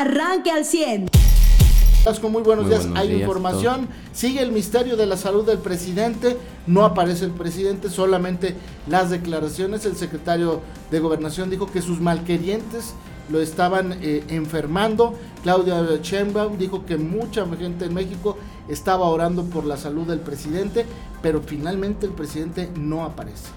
arranque 0.00 0.50
al 0.50 0.64
100. 0.64 1.10
Con 2.20 2.32
muy 2.32 2.42
buenos 2.42 2.68
días. 2.68 2.88
Hay 2.94 3.20
información. 3.20 3.88
Sigue 4.12 4.40
el 4.40 4.52
misterio 4.52 4.96
de 4.96 5.06
la 5.06 5.16
salud 5.16 5.44
del 5.44 5.58
presidente. 5.58 6.36
No 6.66 6.84
aparece 6.84 7.26
el 7.26 7.30
presidente, 7.30 7.90
solamente 7.90 8.56
las 8.88 9.10
declaraciones. 9.10 9.84
El 9.84 9.96
secretario 9.96 10.60
de 10.90 10.98
Gobernación 10.98 11.50
dijo 11.50 11.70
que 11.70 11.82
sus 11.82 12.00
malquerientes 12.00 12.94
lo 13.30 13.40
estaban 13.40 13.98
eh, 14.00 14.24
enfermando. 14.28 15.14
Claudia 15.42 15.82
Sheinbaum 16.02 16.56
dijo 16.56 16.86
que 16.86 16.96
mucha 16.96 17.46
gente 17.56 17.84
en 17.84 17.94
México 17.94 18.38
estaba 18.68 19.06
orando 19.06 19.44
por 19.44 19.66
la 19.66 19.76
salud 19.76 20.06
del 20.06 20.20
presidente, 20.20 20.86
pero 21.22 21.42
finalmente 21.42 22.06
el 22.06 22.12
presidente 22.12 22.70
no 22.74 23.04
aparece. 23.04 23.48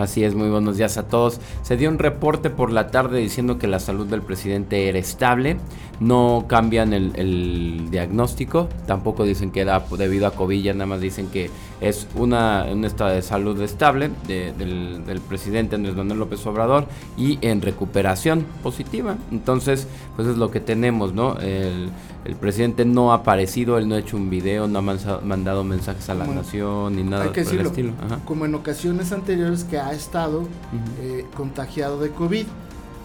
Así 0.00 0.24
es, 0.24 0.34
muy 0.34 0.48
buenos 0.48 0.78
días 0.78 0.96
a 0.96 1.08
todos. 1.08 1.42
Se 1.60 1.76
dio 1.76 1.90
un 1.90 1.98
reporte 1.98 2.48
por 2.48 2.72
la 2.72 2.90
tarde 2.90 3.18
diciendo 3.18 3.58
que 3.58 3.66
la 3.66 3.78
salud 3.78 4.06
del 4.06 4.22
presidente 4.22 4.88
era 4.88 4.98
estable. 4.98 5.58
No 6.00 6.46
cambian 6.48 6.94
el, 6.94 7.90
diagnóstico, 7.90 8.70
tampoco 8.86 9.24
dicen 9.24 9.50
que 9.50 9.60
era 9.60 9.84
debido 9.98 10.26
a 10.26 10.30
COVID, 10.30 10.72
nada 10.72 10.86
más 10.86 11.02
dicen 11.02 11.28
que 11.28 11.50
es 11.80 12.06
una, 12.14 12.66
un 12.70 12.84
estado 12.84 13.10
de 13.10 13.22
salud 13.22 13.60
estable 13.62 14.10
del, 14.26 15.20
presidente 15.28 15.76
Andrés 15.76 15.96
Manuel 15.96 16.18
López 16.18 16.44
Obrador 16.46 16.86
y 17.16 17.38
en 17.40 17.62
recuperación 17.62 18.44
positiva. 18.62 19.16
Entonces, 19.30 19.86
pues 20.16 20.28
es 20.28 20.36
lo 20.36 20.50
que 20.50 20.60
tenemos, 20.60 21.14
¿no? 21.14 21.38
El, 21.38 21.90
presidente 22.38 22.84
no 22.84 23.12
ha 23.12 23.16
aparecido, 23.16 23.76
él 23.76 23.88
no 23.88 23.96
ha 23.96 23.98
hecho 23.98 24.16
un 24.16 24.30
video, 24.30 24.68
no 24.68 24.78
ha 24.78 25.20
mandado 25.22 25.64
mensajes 25.64 26.08
a 26.10 26.14
la 26.14 26.26
nación 26.26 26.94
ni 26.94 27.02
nada 27.02 27.32
que 27.32 27.40
decirlo, 27.40 27.70
estilo. 27.70 27.92
Como 28.24 28.44
en 28.44 28.54
ocasiones 28.54 29.10
anteriores 29.10 29.64
que 29.64 29.78
ha 29.78 29.92
estado 29.92 30.44
eh, 31.00 31.26
contagiado 31.34 31.98
de 32.00 32.10
COVID. 32.10 32.46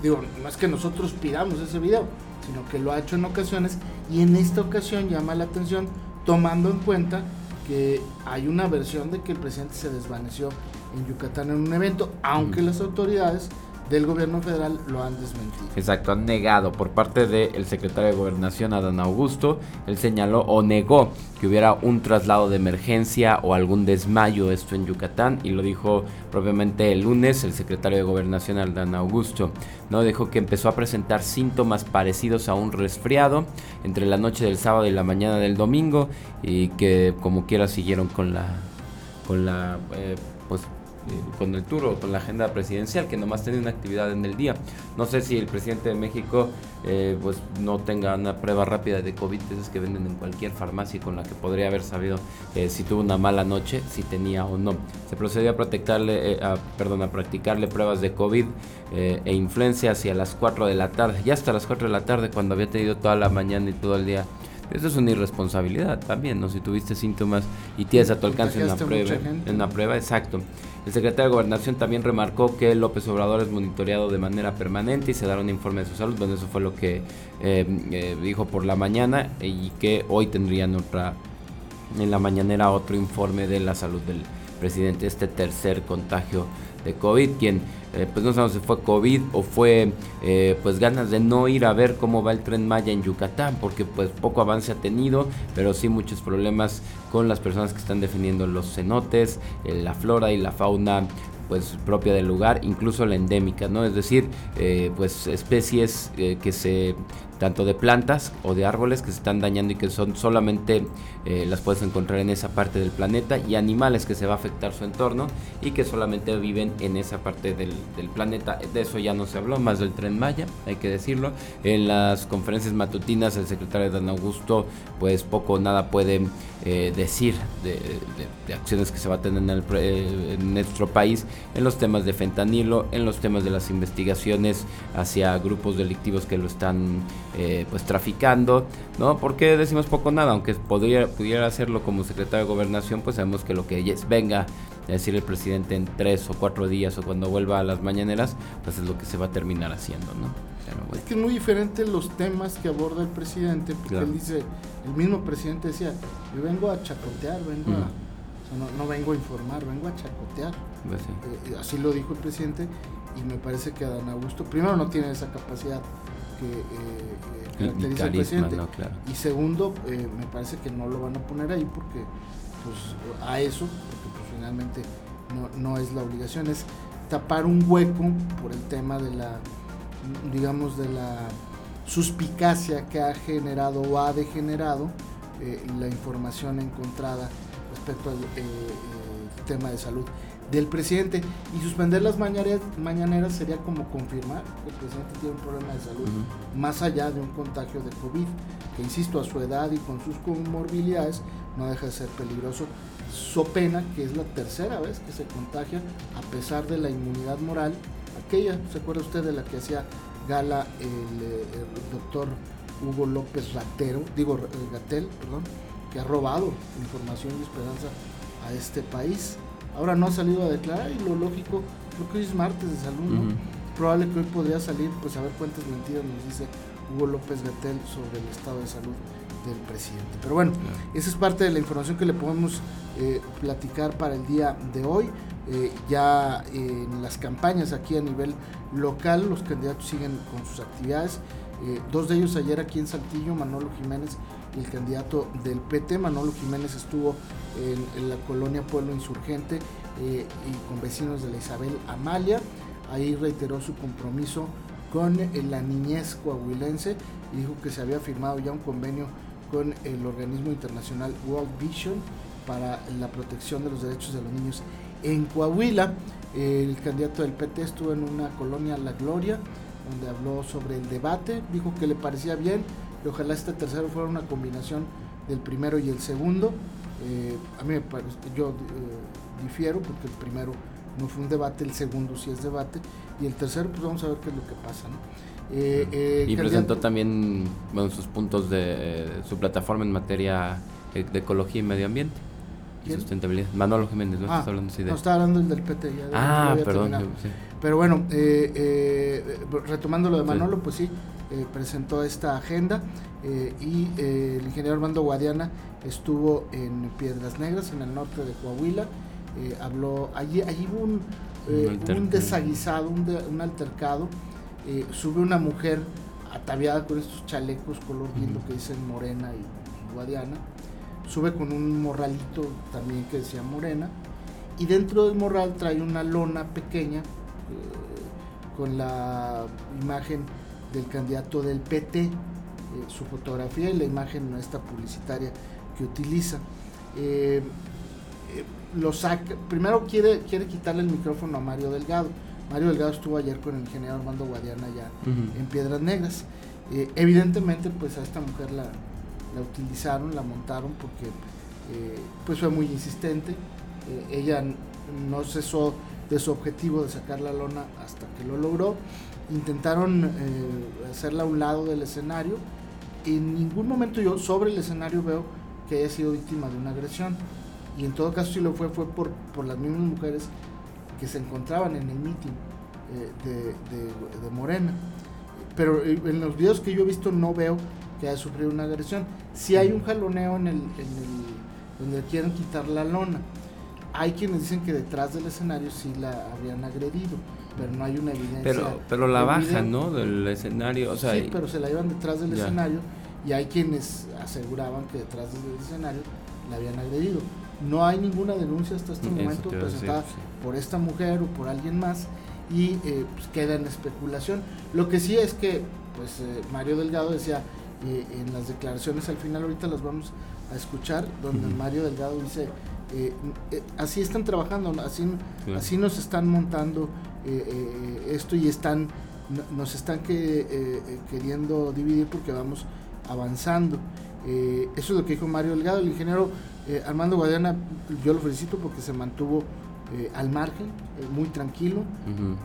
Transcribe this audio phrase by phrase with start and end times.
[0.04, 2.05] Digo, no es que nosotros pidamos ese video,
[2.46, 3.80] sino que lo ha hecho en ocasiones
[4.12, 5.88] y en esta ocasión llama la atención
[6.26, 7.24] tomando en cuenta
[7.68, 10.49] que hay una versión de que el presidente se desvaneció
[10.96, 13.49] en Yucatán en un evento, aunque las autoridades
[13.90, 15.66] del gobierno federal lo han desmentido.
[15.76, 21.12] Exacto, han negado por parte del secretario de Gobernación, Adán Augusto, él señaló o negó
[21.40, 26.04] que hubiera un traslado de emergencia o algún desmayo esto en Yucatán y lo dijo
[26.32, 29.52] propiamente el lunes el secretario de Gobernación, Adán Augusto,
[29.90, 30.02] ¿no?
[30.02, 33.46] Dijo que empezó a presentar síntomas parecidos a un resfriado
[33.86, 36.10] entre la noche del sábado y la mañana del domingo
[36.41, 38.48] y que como quiera siguieron con la
[39.27, 40.16] con la eh,
[40.50, 40.62] pues
[41.38, 44.36] con el tour o con la agenda presidencial, que nomás tiene una actividad en el
[44.36, 44.56] día.
[44.98, 46.50] No sé si el presidente de México
[46.84, 51.00] eh, pues no tenga una prueba rápida de COVID, esas que venden en cualquier farmacia
[51.00, 52.18] con la que podría haber sabido
[52.56, 54.76] eh, si tuvo una mala noche, si tenía o no.
[55.10, 58.46] Se procedió a practicarle, a, perdón, a practicarle pruebas de COVID
[58.94, 62.30] e influencia hacia las 4 de la tarde, ya hasta las 4 de la tarde
[62.30, 64.26] cuando había tenido toda la mañana y todo el día
[64.72, 66.50] eso es una irresponsabilidad también, ¿no?
[66.50, 67.44] Si tuviste síntomas
[67.78, 69.16] y tienes a tu alcance una prueba,
[69.46, 70.42] en una prueba, exacto.
[70.85, 75.13] El secretario de Gobernación también remarcó que López Obrador es monitoreado de manera permanente y
[75.16, 76.16] se dará un informe de su salud.
[76.18, 77.01] Bueno, eso fue lo que
[77.41, 81.16] eh, eh, dijo por la mañana y que hoy tendrían otra,
[82.00, 84.22] en la mañanera otro informe de la salud del
[84.59, 86.46] presidente, este tercer contagio
[86.85, 87.62] de COVID, quien
[87.96, 91.66] eh, pues no sabemos si fue COVID o fue eh, pues ganas de no ir
[91.66, 95.28] a ver cómo va el tren Maya en Yucatán, porque pues poco avance ha tenido,
[95.56, 96.81] pero sí muchos problemas
[97.16, 101.08] con las personas que están definiendo los cenotes, eh, la flora y la fauna
[101.48, 103.86] pues propia del lugar, incluso la endémica, ¿no?
[103.86, 104.28] Es decir,
[104.98, 106.96] pues especies que se
[107.40, 110.85] tanto de plantas o de árboles que se están dañando y que son solamente
[111.25, 114.35] eh, las puedes encontrar en esa parte del planeta y animales que se va a
[114.35, 115.28] afectar su entorno
[115.62, 117.73] y que solamente viven en esa parte del,
[118.13, 118.59] planeta.
[118.73, 121.31] De eso ya no se habló, más del tren Maya, hay que decirlo.
[121.63, 124.67] En las conferencias matutinas el secretario Dan Augusto
[125.00, 126.22] pues poco o nada puede
[126.63, 127.79] eh, decir de,
[128.53, 131.25] acciones que se va a tener en, en nuestro país
[131.56, 134.66] en los temas de fentanilo, en los temas de las investigaciones
[134.96, 137.02] hacia grupos delictivos que lo están
[137.38, 138.66] eh, pues traficando,
[138.97, 139.18] ¿no?
[139.18, 140.31] porque decimos poco nada?
[140.31, 144.46] Aunque podría, pudiera hacerlo como secretario de gobernación, pues sabemos que lo que venga
[144.88, 148.35] a decir el presidente en tres o cuatro días o cuando vuelva a las mañaneras,
[148.63, 150.56] pues es lo que se va a terminar haciendo, ¿no?
[150.94, 154.41] Es que es muy diferente los temas que aborda el presidente, porque él dice,
[154.85, 155.94] el mismo presidente decía,
[156.35, 160.53] yo vengo a chacotear, vengo a, no, vengo a informar, vengo a chacotear.
[160.88, 162.67] Pues eh, así lo dijo el presidente
[163.17, 165.81] y me parece que Adán Augusto, primero no tiene esa capacidad
[166.38, 168.57] que eh, eh caracteriza presidente.
[169.12, 172.03] Y segundo, eh, me parece que no lo van a poner ahí porque
[172.63, 174.81] pues a eso, porque pues, finalmente
[175.57, 176.66] no, es la obligación, es
[177.09, 178.06] tapar un hueco
[178.41, 179.40] por el tema de la,
[180.31, 181.19] digamos, de la
[181.85, 184.90] suspicacia que ha generado o ha degenerado
[185.41, 187.29] eh, la información encontrada
[187.72, 188.17] respecto al
[189.46, 190.06] tema de salud
[190.52, 191.22] del presidente
[191.58, 195.80] y suspender las mañaneras, mañaneras sería como confirmar que el presidente tiene un problema de
[195.80, 196.08] salud
[196.56, 198.28] más allá de un contagio de COVID,
[198.76, 201.22] que insisto, a su edad y con sus comorbilidades
[201.58, 202.66] no deja de ser peligroso.
[203.12, 205.82] So pena que es la tercera vez que se contagia
[206.18, 207.74] a pesar de la inmunidad moral,
[208.26, 209.86] aquella, ¿se acuerda usted de la que hacía
[210.28, 211.46] gala el, eh,
[211.91, 212.28] doctor
[212.82, 214.40] Hugo López Ratero, digo
[214.72, 215.44] Gatel, perdón,
[215.94, 216.52] que ha robado
[216.82, 217.88] información y esperanza
[218.46, 219.38] a este país?
[219.78, 221.62] Ahora no ha salido a declarar y lo lógico,
[221.96, 223.34] creo que hoy es martes de salud, ¿no?
[223.78, 226.48] Probable que hoy podría salir, pues a ver cuántas mentiras nos dice
[226.96, 228.94] Hugo López Gatel sobre el estado de salud
[229.46, 230.18] del presidente.
[230.22, 230.54] Pero bueno,
[230.94, 232.62] esa es parte de la información que le podemos
[232.98, 235.10] eh, platicar para el día de hoy.
[235.48, 238.34] Eh, ya en las campañas aquí a nivel
[238.74, 241.20] local, los candidatos siguen con sus actividades.
[241.64, 244.18] Eh, dos de ellos ayer aquí en Saltillo, Manolo Jiménez
[244.57, 245.97] el candidato del PT.
[245.97, 247.16] Manolo Jiménez estuvo
[247.57, 249.59] en, la colonia Pueblo Insurgente
[250.02, 252.41] eh, y con vecinos de la Isabel Amalia.
[252.91, 254.47] Ahí reiteró su compromiso
[254.91, 255.17] con
[255.49, 256.95] la niñez coahuilense
[257.33, 259.07] y dijo que se había firmado ya un convenio
[259.51, 261.95] con el organismo internacional World Vision
[262.47, 264.61] para la protección de los derechos de los niños
[265.03, 265.93] en Coahuila.
[266.35, 269.39] El candidato del PT estuvo en una colonia La Gloria,
[269.89, 272.63] donde habló sobre el debate, dijo que le parecía bien
[273.05, 274.83] y ojalá este tercero fuera una combinación
[275.29, 276.51] del primero y el segundo.
[277.07, 280.53] Eh, a mí me parece, yo eh, difiero porque el primero
[280.99, 282.79] no fue un debate, el segundo sí es debate
[283.21, 284.87] y el tercero pues vamos a ver qué es lo que pasa.
[285.51, 290.57] Eh, y presentó también bueno, sus puntos de su plataforma en materia
[290.93, 292.15] de ecología y medio ambiente.
[292.87, 293.47] Sustentabilidad.
[293.55, 294.27] Manolo Jiménez, ¿no?
[294.31, 294.91] Ah, estás hablando así de...
[294.91, 295.91] No, estaba hablando del PT.
[295.95, 296.93] Ya, ah, perdón.
[297.59, 298.03] Pero bueno,
[299.65, 300.89] retomando lo de Manolo, pues sí,
[301.31, 302.81] eh, presentó esta agenda
[303.60, 305.50] y el ingeniero Armando Guadiana
[305.83, 308.86] estuvo en Piedras Negras, en el norte de Coahuila.
[309.60, 311.01] habló, allí, allí hubo un,
[311.48, 314.07] un, desaguisado, un, un altercado.
[314.92, 315.80] sube una mujer
[316.31, 320.38] ataviada con estos chalecos color viento que dicen Morena y Guadiana
[321.07, 323.89] sube con un morralito también que decía Morena,
[324.57, 327.04] y dentro del morral trae una lona pequeña eh,
[328.57, 329.45] con la
[329.81, 330.24] imagen
[330.75, 332.10] del candidato del PT, eh,
[332.88, 335.31] su fotografía y la imagen esta publicitaria
[335.77, 336.38] que utiliza.
[336.98, 337.42] Eh,
[338.77, 342.10] lo saca, primero quiere, quiere quitarle el micrófono a Mario Delgado.
[342.51, 346.25] Mario Delgado estuvo ayer con el ingeniero Armando Guadiana ya en Piedras Negras.
[346.95, 348.66] evidentemente, pues a esta mujer la,
[349.36, 351.07] la utilizaron, la montaron porque
[351.74, 353.31] eh, pues fue muy insistente.
[353.31, 354.44] Eh, ella
[355.10, 355.74] no cesó
[356.09, 358.75] de su objetivo de sacar la lona hasta que lo logró.
[359.31, 360.09] Intentaron eh,
[360.91, 362.37] hacerla a un lado del escenario.
[363.05, 365.23] En ningún momento yo sobre el escenario veo
[365.69, 367.15] que haya sido víctima de una agresión.
[367.77, 370.29] Y en todo caso si lo fue fue por, por las mismas mujeres
[370.99, 372.31] que se encontraban en el meeting
[373.25, 373.53] de,
[374.21, 374.71] de Morena.
[375.55, 377.57] Pero en los videos que yo he visto no veo
[377.99, 379.05] que haya sufrido una agresión.
[379.33, 380.61] Si hay un jaloneo en el,
[381.79, 383.19] donde quieren quitar la lona.
[383.97, 387.18] Hay quienes dicen que detrás del escenario sí la habrían agredido,
[387.57, 388.44] pero no hay una evidencia.
[388.44, 389.92] Pero, pero la bajan, ¿no?
[389.92, 392.80] Del escenario, o sea, sí, pero se la llevan detrás del escenario
[393.25, 396.01] y hay quienes aseguraban que detrás del escenario
[396.50, 397.19] la habían agredido.
[397.68, 400.03] No hay ninguna denuncia hasta este momento presentada
[400.44, 402.07] por esta mujer o por alguien más
[402.51, 404.41] y eh, pues queda en especulación.
[404.74, 405.62] Lo que sí es que
[405.95, 407.41] pues eh, Mario Delgado decía
[407.88, 410.12] eh, en las declaraciones al final ahorita las vamos
[410.51, 412.48] a escuchar, donde Mario Delgado dice,
[412.93, 413.13] eh,
[413.51, 415.05] eh, así están trabajando, así,
[415.55, 416.89] así nos están montando
[418.07, 418.87] esto y están
[419.57, 422.65] nos están que, queriendo dividir porque vamos
[423.09, 423.79] avanzando.
[424.23, 426.29] eso es lo que dijo Mario Delgado, el ingeniero
[426.85, 427.55] Armando Guadiana,
[428.03, 429.43] yo lo felicito porque se mantuvo
[429.93, 430.65] eh, al margen,
[430.99, 431.83] eh, muy tranquilo.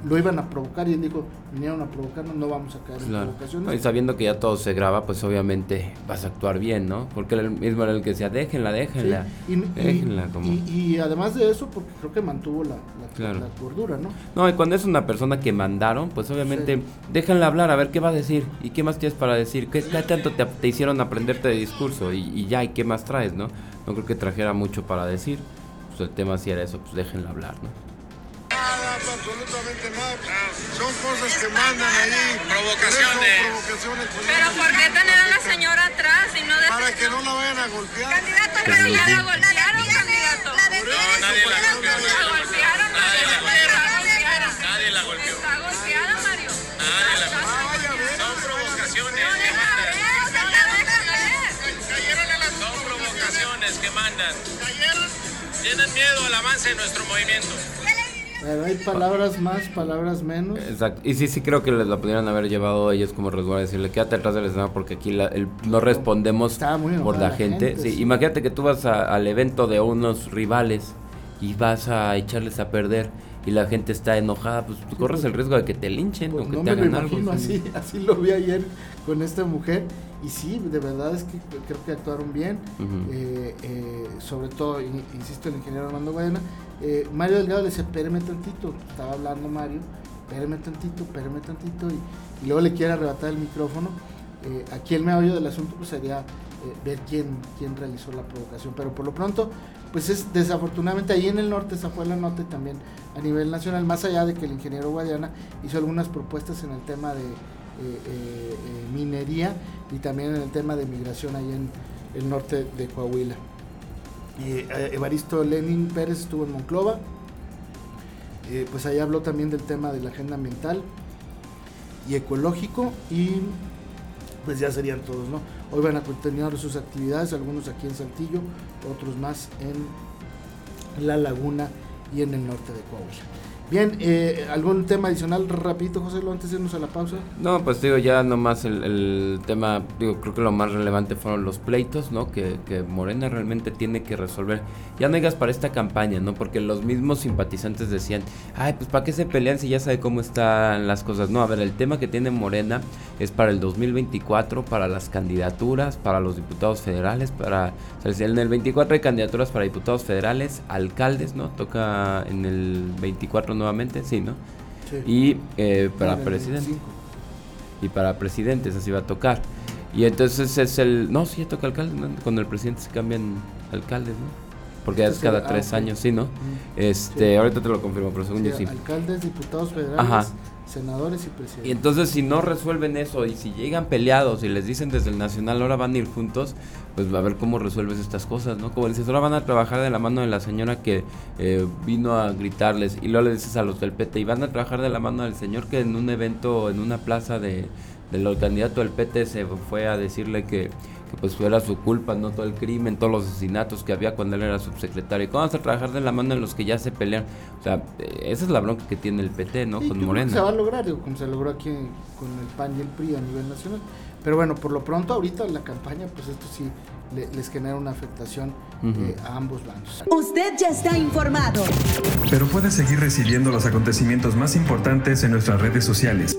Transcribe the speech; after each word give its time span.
Lo 0.06 0.18
iban 0.18 0.38
a 0.38 0.50
provocar 0.50 0.86
y 0.88 0.92
él 0.92 1.00
dijo, 1.00 1.24
vinieron 1.54 1.80
a 1.80 1.86
provocarnos, 1.86 2.34
no 2.36 2.48
vamos 2.48 2.74
a 2.74 2.80
caer 2.80 3.00
en 3.00 3.08
provocaciones. 3.08 3.74
Y 3.74 3.78
sabiendo 3.78 4.14
que 4.16 4.24
ya 4.24 4.38
todo 4.38 4.58
se 4.58 4.74
graba, 4.74 5.06
pues 5.06 5.24
obviamente 5.24 5.94
vas 6.06 6.24
a 6.24 6.28
actuar 6.28 6.58
bien, 6.58 6.86
¿no? 6.86 7.08
Porque 7.14 7.36
él 7.36 7.50
mismo 7.50 7.82
era 7.84 7.92
el 7.92 8.02
que 8.02 8.10
decía, 8.10 8.28
déjenla, 8.28 8.72
déjenla. 8.72 9.26
Y, 9.48 10.98
además 10.98 11.34
de 11.34 11.50
eso, 11.50 11.68
porque 11.68 11.88
creo 12.00 12.12
que 12.12 12.20
mantuvo 12.20 12.62
la, 12.62 12.76
la, 13.18 13.48
cordura, 13.58 13.96
¿no? 13.96 14.10
No, 14.36 14.46
y 14.46 14.52
cuando 14.52 14.76
es 14.76 14.84
una 14.84 15.06
persona 15.06 15.40
que 15.40 15.52
mandaron, 15.52 16.10
pues 16.10 16.30
obviamente 16.30 16.82
déjenla 17.10 17.46
hablar, 17.46 17.70
a 17.70 17.76
ver 17.76 17.90
qué 17.90 18.00
va 18.00 18.10
a 18.10 18.12
decir 18.12 18.44
y 18.62 18.70
qué 18.70 18.82
más 18.82 18.98
tienes 18.98 19.16
para 19.18 19.34
decir, 19.34 19.68
qué, 19.68 19.80
tanto 19.80 20.32
te, 20.32 20.68
hicieron 20.68 21.00
aprenderte 21.00 21.48
de 21.48 21.54
discurso 21.54 22.12
y, 22.12 22.20
y 22.20 22.46
ya, 22.48 22.62
y 22.62 22.68
qué 22.68 22.84
más 22.84 23.04
traes, 23.04 23.32
¿no? 23.32 23.48
No 23.86 23.94
creo 23.94 24.04
que 24.04 24.14
trajera 24.14 24.52
mucho 24.52 24.82
para 24.82 25.06
decir 25.06 25.38
el 26.04 26.10
tema 26.14 26.38
si 26.38 26.50
era 26.50 26.62
eso, 26.62 26.78
pues 26.78 26.94
déjenlo 26.94 27.28
hablar, 27.28 27.54
¿no? 27.62 27.70
Nada, 28.50 28.94
absolutamente 28.96 29.90
nada. 29.90 30.16
Son 30.76 30.92
cosas 30.94 31.38
que 31.38 31.48
mandan 31.48 31.94
ahí. 31.94 32.40
Provocaciones. 32.48 33.40
provocaciones 33.46 34.08
pero 34.26 34.50
¿por 34.52 34.70
qué 34.76 34.90
tener 34.90 35.18
a 35.18 35.26
la 35.28 35.38
señora 35.40 35.86
atrás 35.86 36.26
y 36.34 36.42
no. 36.44 36.54
Para 36.68 36.92
que 36.92 37.08
no 37.08 37.22
la 37.22 37.32
vayan 37.32 37.58
a 37.58 37.66
golpear. 37.68 38.10
Candidato, 38.10 38.58
pero 38.64 38.86
ya 38.88 39.08
la 39.08 39.22
golpearon, 39.22 39.86
candidato. 39.86 40.50
No, 40.50 40.56
nadie 41.20 41.46
la 41.46 41.74
golpearon, 41.74 42.92
nadie 42.92 43.26
la 43.26 43.40
golpearon. 43.40 44.60
Nadie 44.60 44.90
la 44.90 45.02
golpeó. 45.04 45.34
Está 45.34 45.58
golpeada, 45.58 46.14
Mario. 46.22 46.50
Nadie 46.78 47.16
la 47.20 47.28
golpeó. 47.28 48.16
Son 48.18 48.34
provocaciones. 48.42 49.24
Son 52.58 52.74
provocaciones 52.84 53.78
que 53.78 53.90
mandan. 53.90 54.49
Tienen 55.62 55.92
miedo 55.94 56.26
al 56.26 56.34
avance 56.34 56.70
de 56.70 56.74
nuestro 56.74 57.04
movimiento. 57.04 57.48
Pero 58.42 58.64
hay 58.64 58.74
palabras 58.76 59.38
más, 59.40 59.68
palabras 59.68 60.22
menos. 60.22 60.58
Exacto. 60.58 61.02
Y 61.04 61.14
sí, 61.14 61.28
sí 61.28 61.42
creo 61.42 61.62
que 61.62 61.70
les 61.70 61.86
la 61.86 61.98
pudieran 61.98 62.26
haber 62.28 62.48
llevado 62.48 62.90
ellos 62.90 63.12
como 63.12 63.30
resguardo, 63.30 63.60
decirle, 63.60 63.90
quédate 63.90 64.16
atrás 64.16 64.34
del 64.34 64.46
escenario 64.46 64.72
porque 64.72 64.94
aquí 64.94 65.16
no 65.66 65.80
respondemos 65.80 66.58
por 67.02 67.18
la, 67.18 67.30
gente. 67.30 67.76
sí. 67.76 68.00
Imagínate 68.00 68.40
que 68.40 68.50
tú 68.50 68.62
vas 68.62 68.86
al 68.86 69.26
evento 69.26 69.66
de 69.66 69.80
unos 69.80 70.30
rivales 70.30 70.94
y 71.40 71.52
vas 71.54 71.88
a 71.88 72.16
echarles 72.16 72.58
a 72.58 72.70
perder 72.70 73.10
y 73.44 73.50
la 73.50 73.66
gente 73.66 73.92
está 73.92 74.16
enojada, 74.16 74.66
pues 74.66 74.78
tú 74.88 74.96
corres 74.96 75.24
el 75.24 75.32
riesgo 75.32 75.56
de 75.56 75.64
que 75.64 75.74
te 75.74 75.90
linchen 75.90 76.32
o 76.32 76.48
que 76.48 76.56
te 76.56 76.70
hagan 76.70 76.94
algo. 76.94 77.30
Así, 77.30 77.62
así 77.74 77.98
lo 78.00 78.14
vi 78.16 78.30
ayer 78.30 78.62
con 79.06 79.22
esta 79.22 79.44
mujer 79.44 79.84
y 80.22 80.28
sí, 80.28 80.58
de 80.58 80.78
verdad 80.78 81.14
es 81.14 81.24
que 81.24 81.38
creo 81.66 81.84
que 81.84 81.92
actuaron 81.92 82.32
bien, 82.32 82.58
eh, 83.10 83.54
eh, 83.62 84.08
sobre 84.18 84.48
todo, 84.48 84.80
insisto, 84.80 85.48
el 85.48 85.56
ingeniero 85.56 85.86
Armando 85.86 86.12
Guayana. 86.12 86.40
Eh, 86.82 87.08
Mario 87.12 87.38
Delgado 87.38 87.62
le 87.62 87.70
decía, 87.70 87.84
espérame 87.84 88.20
tantito, 88.20 88.74
estaba 88.90 89.12
hablando 89.12 89.48
Mario, 89.48 89.80
espérame 90.28 90.60
tantito, 90.60 91.04
espérame 91.04 91.40
tantito, 91.40 91.88
y, 91.90 92.46
luego 92.46 92.60
le 92.60 92.74
quiere 92.74 92.92
arrebatar 92.92 93.30
el 93.30 93.38
micrófono. 93.38 93.88
aquí 94.72 94.94
el 94.94 95.04
meollo 95.04 95.34
del 95.34 95.46
asunto 95.46 95.74
pues, 95.76 95.90
sería 95.90 96.24
ver 96.84 96.98
quién, 97.08 97.26
quién 97.58 97.76
realizó 97.76 98.12
la 98.12 98.22
provocación, 98.22 98.74
pero 98.76 98.94
por 98.94 99.06
lo 99.06 99.12
pronto, 99.12 99.50
pues 99.92 100.08
es 100.10 100.32
desafortunadamente 100.32 101.12
ahí 101.12 101.28
en 101.28 101.38
el 101.38 101.48
norte, 101.50 101.74
esa 101.74 101.88
fue 101.90 102.06
la 102.06 102.16
nota 102.16 102.44
también 102.44 102.76
a 103.16 103.20
nivel 103.20 103.50
nacional, 103.50 103.84
más 103.84 104.04
allá 104.04 104.24
de 104.24 104.34
que 104.34 104.44
el 104.44 104.52
ingeniero 104.52 104.90
Guadiana 104.90 105.30
hizo 105.64 105.78
algunas 105.78 106.08
propuestas 106.08 106.62
en 106.62 106.72
el 106.72 106.80
tema 106.82 107.14
de 107.14 107.24
minería 108.94 109.54
y 109.92 109.98
también 109.98 110.34
en 110.34 110.42
el 110.42 110.50
tema 110.50 110.76
de 110.76 110.86
migración 110.86 111.36
ahí 111.36 111.50
en 111.52 111.70
el 112.14 112.28
norte 112.28 112.66
de 112.76 112.86
Coahuila. 112.88 113.36
Evaristo 114.92 115.44
Lenin 115.44 115.88
Pérez 115.88 116.20
estuvo 116.20 116.44
en 116.44 116.52
Monclova, 116.52 116.98
pues 118.70 118.86
ahí 118.86 118.98
habló 118.98 119.20
también 119.20 119.50
del 119.50 119.62
tema 119.62 119.92
de 119.92 120.00
la 120.00 120.10
agenda 120.10 120.34
ambiental 120.36 120.82
y 122.08 122.14
ecológico 122.14 122.92
y 123.10 123.40
pues 124.44 124.58
ya 124.58 124.72
serían 124.72 125.00
todos, 125.00 125.28
¿no? 125.28 125.40
Hoy 125.70 125.82
van 125.82 125.96
a 125.96 126.02
continuar 126.02 126.56
sus 126.56 126.74
actividades, 126.76 127.32
algunos 127.34 127.68
aquí 127.68 127.86
en 127.86 127.94
Saltillo, 127.94 128.40
otros 128.90 129.16
más 129.18 129.48
en 129.60 131.06
La 131.06 131.16
Laguna 131.16 131.68
y 132.16 132.22
en 132.22 132.34
el 132.34 132.46
norte 132.46 132.72
de 132.72 132.80
Coahuila. 132.90 133.22
Bien, 133.70 133.92
eh, 134.00 134.48
¿algún 134.50 134.84
tema 134.84 135.06
adicional 135.06 135.48
rapidito, 135.48 136.00
José, 136.00 136.18
antes 136.28 136.50
de 136.50 136.56
irnos 136.56 136.74
a 136.74 136.80
la 136.80 136.88
pausa? 136.88 137.18
No, 137.40 137.62
pues 137.62 137.80
digo, 137.80 137.98
ya 137.98 138.24
nomás 138.24 138.64
el, 138.64 138.82
el 138.82 139.40
tema, 139.46 139.84
digo, 140.00 140.20
creo 140.20 140.34
que 140.34 140.40
lo 140.40 140.50
más 140.50 140.72
relevante 140.72 141.14
fueron 141.14 141.44
los 141.44 141.58
pleitos, 141.58 142.10
¿no? 142.10 142.32
Que, 142.32 142.58
que, 142.66 142.82
Morena 142.82 143.28
realmente 143.28 143.70
tiene 143.70 144.02
que 144.02 144.16
resolver. 144.16 144.62
Ya 144.98 145.06
no 145.06 145.14
digas 145.14 145.36
para 145.36 145.52
esta 145.52 145.70
campaña, 145.70 146.18
¿no? 146.18 146.34
Porque 146.34 146.58
los 146.58 146.82
mismos 146.84 147.20
simpatizantes 147.20 147.90
decían, 147.90 148.22
ay, 148.56 148.72
pues 148.72 148.90
¿para 148.90 149.04
qué 149.04 149.12
se 149.12 149.24
pelean 149.24 149.60
si 149.60 149.68
ya 149.68 149.78
sabe 149.78 150.00
cómo 150.00 150.20
están 150.20 150.88
las 150.88 151.04
cosas? 151.04 151.30
No, 151.30 151.40
a 151.40 151.46
ver, 151.46 151.60
el 151.60 151.70
tema 151.70 152.00
que 152.00 152.08
tiene 152.08 152.32
Morena 152.32 152.80
es 153.20 153.30
para 153.30 153.52
el 153.52 153.60
2024, 153.60 154.64
para 154.64 154.88
las 154.88 155.08
candidaturas, 155.10 155.96
para 155.96 156.18
los 156.18 156.34
diputados 156.34 156.80
federales, 156.80 157.30
para... 157.30 157.72
O 158.04 158.12
sea, 158.12 158.26
en 158.26 158.36
el 158.36 158.48
24 158.48 158.94
hay 158.94 159.00
candidaturas 159.00 159.50
para 159.50 159.64
diputados 159.64 160.02
federales, 160.02 160.62
alcaldes, 160.66 161.36
¿no? 161.36 161.50
Toca 161.50 162.24
en 162.28 162.44
el 162.44 162.90
24 163.00 163.59
nuevamente, 163.60 164.02
sí, 164.02 164.20
¿no? 164.20 164.34
Y 165.06 165.36
eh, 165.56 165.88
para 165.98 166.16
presidente. 166.16 166.74
Y 167.80 167.88
para 167.88 168.18
presidentes 168.18 168.74
así 168.74 168.90
va 168.90 169.00
a 169.00 169.06
tocar. 169.06 169.40
Y 169.94 170.04
entonces 170.04 170.58
es 170.58 170.78
el... 170.78 171.12
No, 171.12 171.26
sí, 171.26 171.44
toca 171.44 171.68
alcalde, 171.68 171.94
¿no? 171.94 172.08
Cuando 172.22 172.40
el 172.40 172.46
presidente 172.46 172.82
se 172.82 172.90
cambian 172.90 173.36
alcaldes, 173.72 174.14
¿no? 174.14 174.49
Porque 174.84 175.04
es 175.04 175.18
cada 175.18 175.46
tres 175.46 175.72
años, 175.72 175.98
sí, 175.98 176.12
¿no? 176.12 176.26
Este, 176.76 177.36
ahorita 177.36 177.60
te 177.60 177.68
lo 177.68 177.82
confirmo, 177.82 178.10
pero 178.10 178.24
según 178.24 178.44
yo 178.44 178.56
sí. 178.56 178.64
Alcaldes, 178.64 179.20
diputados 179.20 179.72
federales, 179.72 180.32
senadores 180.66 181.26
y 181.26 181.28
presidentes. 181.28 181.66
Y 181.66 181.70
entonces 181.72 182.08
si 182.10 182.22
no 182.22 182.40
resuelven 182.40 182.96
eso 182.96 183.26
y 183.26 183.34
si 183.34 183.52
llegan 183.52 183.86
peleados 183.86 184.42
y 184.44 184.48
les 184.48 184.66
dicen 184.66 184.88
desde 184.88 185.10
el 185.10 185.18
nacional 185.18 185.60
ahora 185.60 185.76
van 185.76 185.94
a 185.94 185.98
ir 185.98 186.06
juntos, 186.06 186.54
pues 186.94 187.12
a 187.12 187.20
ver 187.20 187.36
cómo 187.36 187.58
resuelves 187.58 187.98
estas 187.98 188.26
cosas, 188.26 188.58
¿no? 188.58 188.72
Como 188.72 188.88
dices, 188.88 189.06
ahora 189.08 189.20
van 189.20 189.34
a 189.34 189.44
trabajar 189.44 189.80
de 189.80 189.90
la 189.90 189.98
mano 189.98 190.20
de 190.20 190.28
la 190.28 190.40
señora 190.40 190.82
que 190.82 191.04
eh, 191.38 191.66
vino 191.84 192.14
a 192.14 192.32
gritarles 192.32 192.98
y 193.02 193.08
luego 193.08 193.28
le 193.28 193.34
dices 193.34 193.56
a 193.56 193.62
los 193.62 193.80
del 193.80 193.92
PT 193.92 194.20
y 194.20 194.24
van 194.24 194.42
a 194.42 194.48
trabajar 194.48 194.80
de 194.80 194.88
la 194.88 195.00
mano 195.00 195.24
del 195.24 195.34
señor 195.34 195.66
que 195.66 195.80
en 195.80 195.96
un 195.96 196.08
evento, 196.08 196.70
en 196.70 196.78
una 196.78 196.98
plaza 196.98 197.38
de, 197.38 197.66
del 198.10 198.38
candidato 198.38 198.80
del 198.80 198.90
PT 198.90 199.26
se 199.26 199.46
fue 199.46 199.86
a 199.86 199.96
decirle 199.96 200.44
que 200.44 200.70
que 201.10 201.16
pues 201.16 201.34
fuera 201.34 201.60
su 201.60 201.76
culpa, 201.78 202.14
no 202.14 202.30
todo 202.30 202.46
el 202.46 202.54
crimen, 202.54 202.96
todos 202.96 203.10
los 203.10 203.26
asesinatos 203.26 203.82
que 203.82 203.92
había 203.92 204.14
cuando 204.14 204.36
él 204.36 204.42
era 204.42 204.58
subsecretario. 204.58 205.28
¿Cómo 205.28 205.40
vamos 205.40 205.54
a 205.54 205.62
trabajar 205.62 205.90
de 205.90 206.00
la 206.00 206.12
mano 206.12 206.34
en 206.34 206.40
los 206.40 206.54
que 206.54 206.64
ya 206.64 206.78
se 206.78 206.92
pelean? 206.92 207.24
O 207.58 207.62
sea, 207.62 207.82
eh, 207.98 208.20
esa 208.26 208.44
es 208.44 208.50
la 208.50 208.60
bronca 208.60 208.86
que 208.86 208.96
tiene 208.96 209.22
el 209.22 209.30
PT, 209.30 209.66
¿no? 209.66 209.80
con 209.80 210.04
Morena. 210.04 210.30
Se 210.30 210.40
va 210.40 210.50
a 210.50 210.52
lograr, 210.52 210.84
digo, 210.84 210.98
como 211.00 211.16
se 211.16 211.26
logró 211.26 211.50
aquí 211.50 211.70
con 212.18 212.28
el 212.38 212.46
PAN 212.56 212.76
y 212.78 212.82
el 212.82 212.86
PRI 212.88 213.16
a 213.16 213.20
nivel 213.20 213.48
nacional. 213.48 213.80
Pero 214.22 214.36
bueno, 214.36 214.54
por 214.54 214.70
lo 214.70 214.84
pronto 214.84 215.14
ahorita 215.14 215.46
la 215.48 215.60
campaña, 215.64 216.06
pues 216.14 216.28
esto 216.28 216.46
sí 216.52 216.70
les 217.34 217.50
genera 217.50 217.74
una 217.74 217.90
afectación 217.90 218.52
eh, 218.84 219.16
a 219.24 219.36
ambos 219.36 219.66
bandos. 219.66 220.04
Usted 220.06 220.52
ya 220.58 220.68
está 220.68 220.96
informado. 220.96 221.64
Pero 222.30 222.46
puede 222.46 222.70
seguir 222.70 223.00
recibiendo 223.00 223.50
los 223.50 223.66
acontecimientos 223.66 224.36
más 224.36 224.54
importantes 224.54 225.24
en 225.24 225.32
nuestras 225.32 225.60
redes 225.60 225.84
sociales. 225.84 226.38